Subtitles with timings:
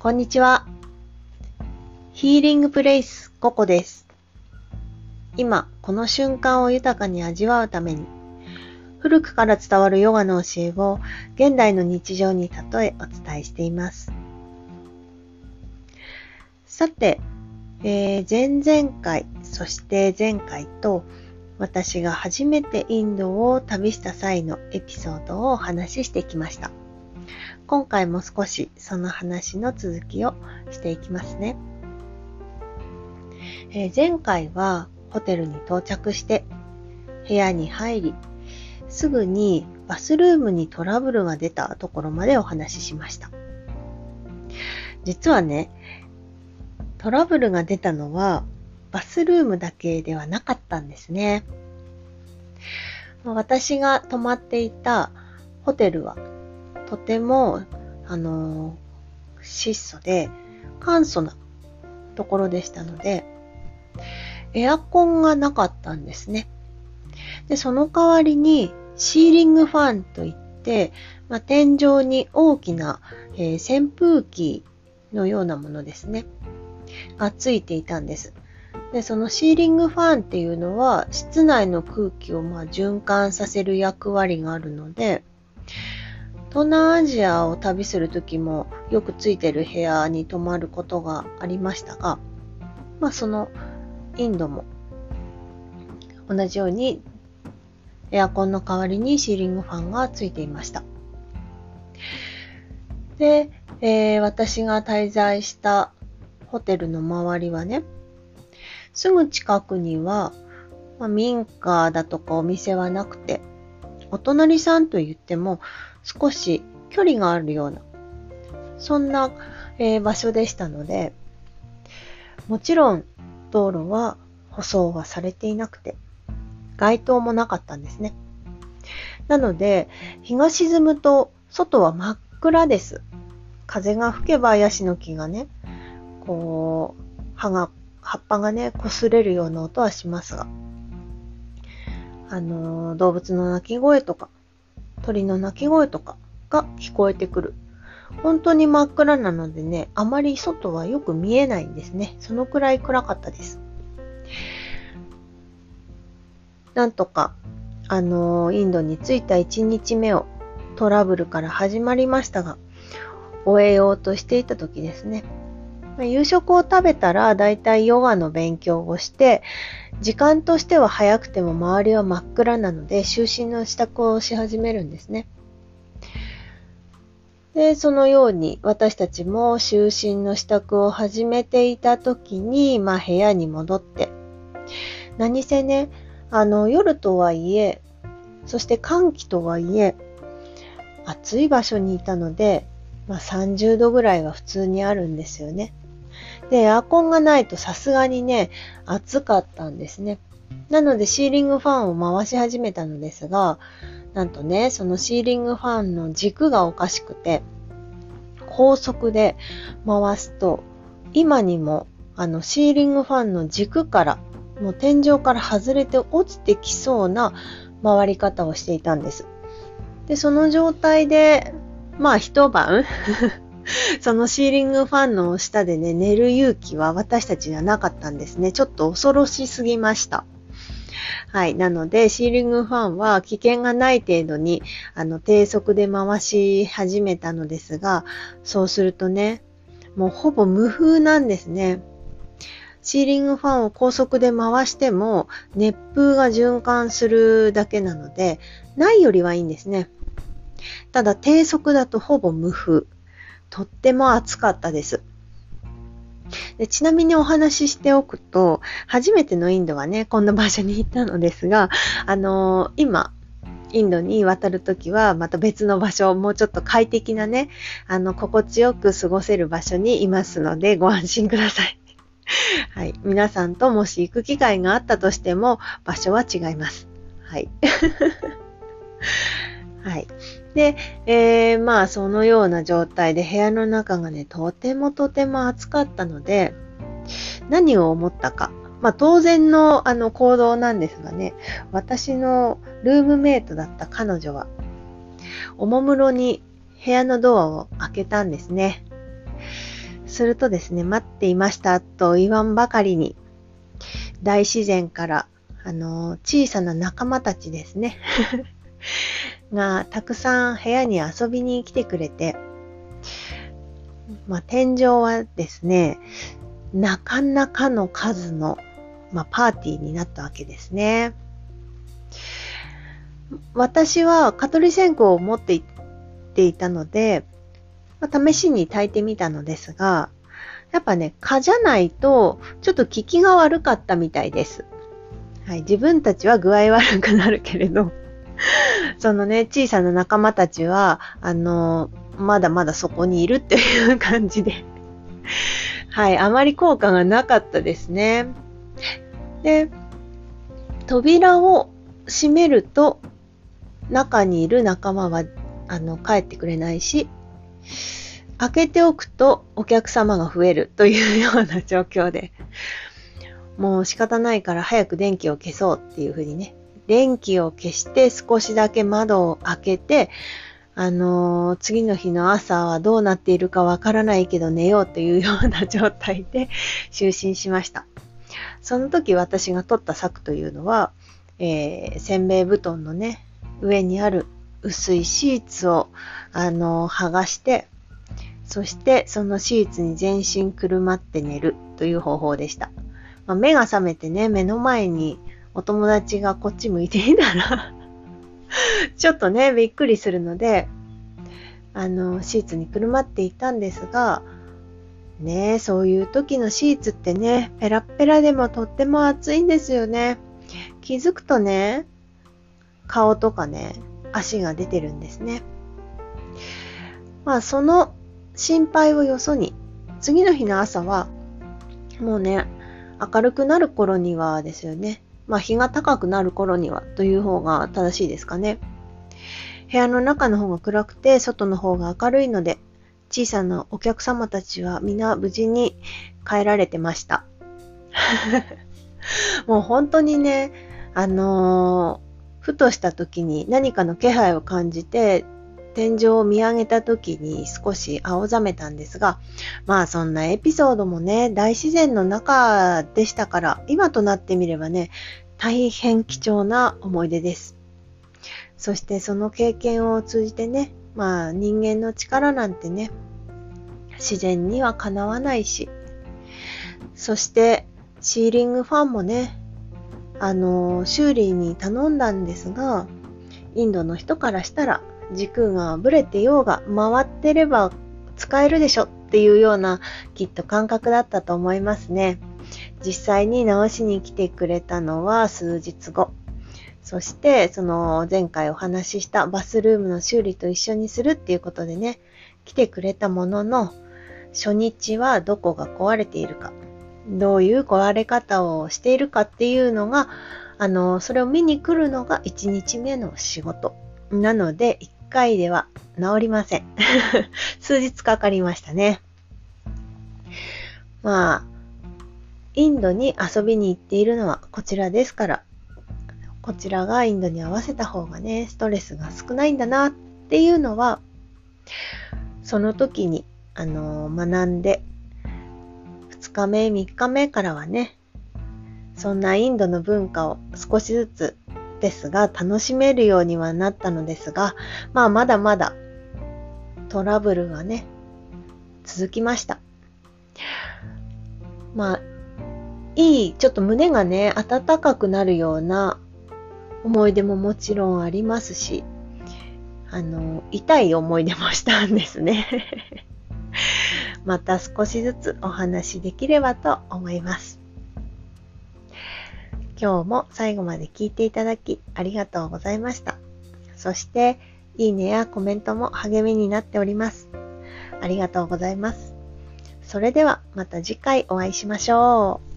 [0.00, 0.64] こんにちは。
[2.12, 4.06] ヒーリングプレイスココです。
[5.36, 8.06] 今、この瞬間を豊かに味わうために、
[9.00, 11.00] 古くから伝わるヨガの教えを
[11.34, 14.12] 現代の日常に例えお伝えしています。
[16.64, 17.20] さて、
[17.82, 21.02] えー、前々回、そして前回と
[21.58, 26.70] 私が初めてインドを旅した際のエピソードをお話ししてきました。
[27.68, 30.32] 今回も少しその話の続きを
[30.70, 31.54] していきますね。
[33.70, 36.46] えー、前回はホテルに到着して
[37.28, 38.14] 部屋に入り、
[38.88, 43.30] すぐにバスルームにトラブルが出たところまでお話ししました。
[45.04, 45.70] 実はね、
[46.96, 48.44] トラブルが出たのは
[48.92, 51.44] バスルームだけではなかったんですね。
[53.24, 55.10] 私が泊まっていた
[55.64, 56.16] ホテルは
[56.88, 57.64] とても、
[58.06, 58.78] あの
[59.42, 60.30] 質素で
[60.80, 61.36] 簡素な
[62.14, 63.26] ところでしたので、
[64.54, 66.48] エアコンがなかったんですね。
[67.48, 70.92] で、その代わりにシーリングファンといって、
[71.28, 73.00] まあ、天井に大きな、
[73.34, 74.64] えー、扇風機
[75.12, 76.24] のようなものですね。
[77.18, 78.32] がついていたんです。
[78.94, 85.22] で、そのシーリングファンっていうのは室内の空気をまあ循環させる役割があるので、
[86.50, 92.18] 東南アジアを旅する時もよくついてる部屋に泊まることがありましたが、
[93.00, 93.50] まあその
[94.16, 94.64] インドも
[96.28, 97.02] 同じように
[98.10, 100.82] エアコンの代わりにシーリングファンがついていました。
[103.18, 105.92] で、えー、私が滞在した
[106.46, 107.82] ホテルの周りはね、
[108.94, 110.32] すぐ近くには、
[110.98, 113.40] まあ、民家だとかお店はなくて、
[114.10, 115.60] お隣さんと言っても
[116.08, 117.82] 少し距離があるような、
[118.78, 119.30] そんな、
[119.78, 121.12] えー、場所でしたので、
[122.48, 123.04] もちろん
[123.50, 124.16] 道路は
[124.50, 125.96] 舗装はされていなくて、
[126.78, 128.14] 街灯もなかったんですね。
[129.26, 129.88] なので、
[130.22, 133.02] 日が沈むと外は真っ暗です。
[133.66, 135.46] 風が吹けばヤシの木がね、
[136.26, 137.68] こう、葉が、
[138.00, 140.46] 葉っぱがね、擦れるような音はしますが、
[142.30, 144.30] あのー、動物の鳴き声とか、
[145.08, 146.18] 鳥の鳴き声とか
[146.50, 147.54] が聞こえてくる。
[148.22, 152.14] 本当に真っ暗なのでね、あまり外はよく見えないんですね。
[152.20, 153.58] そのくらい暗かったです。
[156.74, 157.32] なんとか、
[157.88, 160.26] あのー、インドに着いた1日目を
[160.76, 162.58] トラブルから始まりましたが、
[163.46, 165.24] 終えようとしていた時ですね。
[166.04, 169.42] 夕食を食べたらだいたいヨガの勉強をして、
[170.00, 175.26] 時間としては早くても周りは真っ暗なので就寝の支度をし始めるんですね。
[177.54, 184.08] で、そのように私たちも就寝の支度を始めていた時に、まあ部屋に戻って、
[185.16, 185.88] 何せね、
[186.30, 187.80] あの夜とはいえ、
[188.46, 189.96] そして寒気とはいえ、
[191.04, 192.66] 暑い場所にいたので、
[193.08, 195.72] まあ30度ぐらいは普通にあるんですよね。
[196.50, 198.50] で、エアコンがないとさすがにね、
[198.86, 200.18] 暑かったんですね。
[200.70, 203.58] なのでシーリングファンを回し始めたのですが、
[204.14, 207.42] なんとね、そのシーリングファンの軸がおかしくて、
[208.46, 209.36] 高速で
[209.86, 210.60] 回すと、
[211.12, 211.86] 今にも
[212.16, 214.18] あのシーリングファンの軸から、
[214.60, 217.32] もう天井から外れて落ちてきそうな
[217.82, 219.26] 回り方をしていたんです。
[220.06, 221.54] で、その状態で、
[221.98, 222.84] まあ一晩
[224.00, 228.52] そのシーリングファンの下でね、寝る勇気は私たちにはなかったんですね。
[228.52, 230.24] ちょっと恐ろしすぎました。
[231.30, 231.54] はい。
[231.54, 234.62] なので、シーリングファンは危険がない程度に、
[234.94, 238.04] あの、低速で回し始めたのですが、
[238.44, 239.42] そうするとね、
[239.94, 241.82] もうほぼ無風なんですね。
[242.82, 248.38] シーリングファンを高速で回しても、熱風が循環するだけなので、
[248.76, 249.90] ないよりはいいんですね。
[250.92, 252.86] ただ、低速だとほぼ無風。
[253.50, 255.02] とっても暑かったです。
[256.58, 261.70] でちなみにお話ししておくと、初めてのインドはね、こんな場所に行ったのですが、
[262.06, 263.12] あのー、今、
[263.70, 267.48] インドに渡るときは、また別の場所、もうちょっと快適なね、
[267.86, 271.78] あの、心地よく過ごせる場所にいますので、ご安心ください。
[272.74, 272.94] はい。
[273.02, 276.88] 皆さんともし行く機会があったとしても、場所は違います。
[277.24, 277.48] はい。
[279.84, 280.06] はい。
[280.58, 280.74] で、
[281.06, 286.52] えー、まあそのような状態で部屋の中がね、とてもとても暑かったので、
[287.48, 288.50] 何を思ったか。
[288.80, 291.32] まあ当然のあの行動なんですがね、
[291.70, 294.48] 私のルームメイトだった彼女は、
[295.58, 296.42] おもむろに
[296.84, 298.84] 部屋のドアを開けたんですね。
[300.06, 303.14] するとですね、待っていましたと言わんばかりに、
[304.24, 305.28] 大自然から、
[305.62, 307.96] あの、小さな仲間たちですね。
[309.52, 312.36] が、たくさん部屋に遊びに来てくれて、
[314.26, 315.98] まあ、天井はですね、
[316.72, 318.58] なかなかの数の、
[319.12, 321.14] まあ、パーティーになったわけですね。
[323.54, 325.62] 私は蚊取り線香を持っていっ
[326.34, 327.24] ていたので、
[328.00, 330.10] まあ、試しに炊いてみたのですが、
[330.72, 334.64] やっぱね、蚊じゃないと、ちょっと効きが悪かったみたいです。
[335.46, 337.90] はい、自分たちは具合悪くなるけれど、
[338.98, 344.64] そのね、小さな仲間たちは、あの、まだまだそこにいるっていう感じで
[345.90, 348.26] はい、あまり効果がなかったですね。
[349.42, 349.70] で、
[350.86, 351.70] 扉を
[352.06, 353.00] 閉めると、
[353.90, 355.24] 中にいる仲間は、
[355.68, 357.08] あの、帰ってくれないし、
[358.38, 362.32] 開けておくとお客様が増えるというような状況で、
[363.56, 366.54] もう仕方ないから早く電気を消そうっていうふうにね、
[366.88, 370.08] 電気を消して少しだけ窓を開けて、
[370.74, 376.48] あのー、次の日の朝はどうなっているかわからないけど寝ようというような状態で
[376.90, 377.84] 就寝しました。
[378.62, 380.92] その時私が取った策というのは、
[381.38, 383.22] えー、洗米布団のね、
[383.60, 384.26] 上にある
[384.62, 385.88] 薄いシーツを、
[386.32, 387.68] あのー、剥がして、
[388.46, 392.70] そしてそのシーツに全身くるまって寝るという方法でした。
[393.26, 395.20] まあ、目が覚めてね、目の前に
[395.58, 397.74] お友達がこっち向いていたら
[398.96, 400.68] ちょっとね、びっくりするので、
[401.74, 404.22] あの、シーツにくるまっていたんですが、
[405.18, 410.18] ねそういう時のシーツってね、ペラペラでもとっても暑いんですよね。
[410.80, 411.86] 気づくとね、
[412.86, 413.72] 顔とかね、
[414.12, 415.42] 足が出てるんですね。
[417.24, 417.94] まあ、その
[418.36, 419.54] 心配をよそに、
[420.00, 421.08] 次の日の朝は、
[422.00, 422.46] もうね、
[423.12, 425.02] 明るくなる頃にはですよね。
[425.28, 428.58] まあ、日が高くなる頃にはという方が正しいですかね。
[429.70, 432.58] 部屋の中の方が暗くて、外の方が明るいので、
[433.10, 435.76] 小さなお客様たちは皆無事に
[436.26, 437.24] 帰られてました。
[439.46, 440.52] もう本当にね、
[440.94, 445.26] あのー、ふとした時に何かの気配を感じて、
[445.78, 449.20] 天井を見上げた時に少し青ざめたんですが、
[449.64, 454.90] まあそんなエピソードもね、大自然の中でしたから、今となってみればね、
[455.36, 457.56] 大変貴重な思い出です。
[458.56, 462.90] そしてその経験を通じてね、まあ人間の力なんてね、
[463.98, 465.70] 自然にはかなわないし、
[466.96, 467.68] そして
[468.00, 469.40] シーリングファンもね、
[470.18, 472.88] あの、修理に頼んだんですが、
[473.54, 474.82] インドの人からしたら
[475.12, 477.72] 軸がぶれてようが回ってれば
[478.16, 479.80] 使えるでしょっていうような
[480.14, 482.18] きっと感覚だったと思いますね。
[482.84, 486.10] 実際に直しに来てくれたのは数日後。
[486.82, 492.00] そして、その前回お話ししたバスルームの修理と一緒にするっていうことでね、
[492.44, 493.74] 来てくれたものの、
[494.32, 496.52] 初日はどこが壊れているか、
[497.06, 500.08] どういう壊れ方をしているかっていうのが、
[500.56, 503.74] あの、それを見に来るのが1日目の仕事。
[504.10, 504.78] なので、
[505.08, 505.66] 回では
[505.96, 506.64] 治りません。
[507.60, 509.00] 数日かかりましたね。
[511.02, 511.44] まあ、
[512.54, 515.42] インドに遊びに行っているのはこちらですから、
[516.42, 521.00] こちらがインドに合わせた方がね、ストレスが少ないんだなっていうのは、
[522.42, 524.82] その時に、あの学んで、
[526.10, 527.96] 2日目、3日目からはね、
[528.96, 531.36] そんなインドの文化を少しずつ
[531.80, 534.54] ですが、楽しめるようにはなったのですが、
[534.92, 535.74] まあまだまだ
[536.88, 537.84] トラブルはね、
[538.84, 539.58] 続きました。
[541.74, 542.00] まあ、
[542.96, 546.00] いい、ちょっと胸がね、温かくなるような
[546.84, 548.82] 思い出ももちろんありますし、
[549.90, 552.46] あの、痛い思い出もしたんですね。
[554.24, 557.57] また少しずつお話できればと思います。
[559.80, 563.16] 今日も最後まで聞いていただきありがとうございました。
[563.76, 564.40] そして、
[564.76, 567.28] いいねやコメントも励みになっております。
[568.00, 569.14] ありがとうございます。
[569.82, 572.47] それではまた次回お会いしましょう。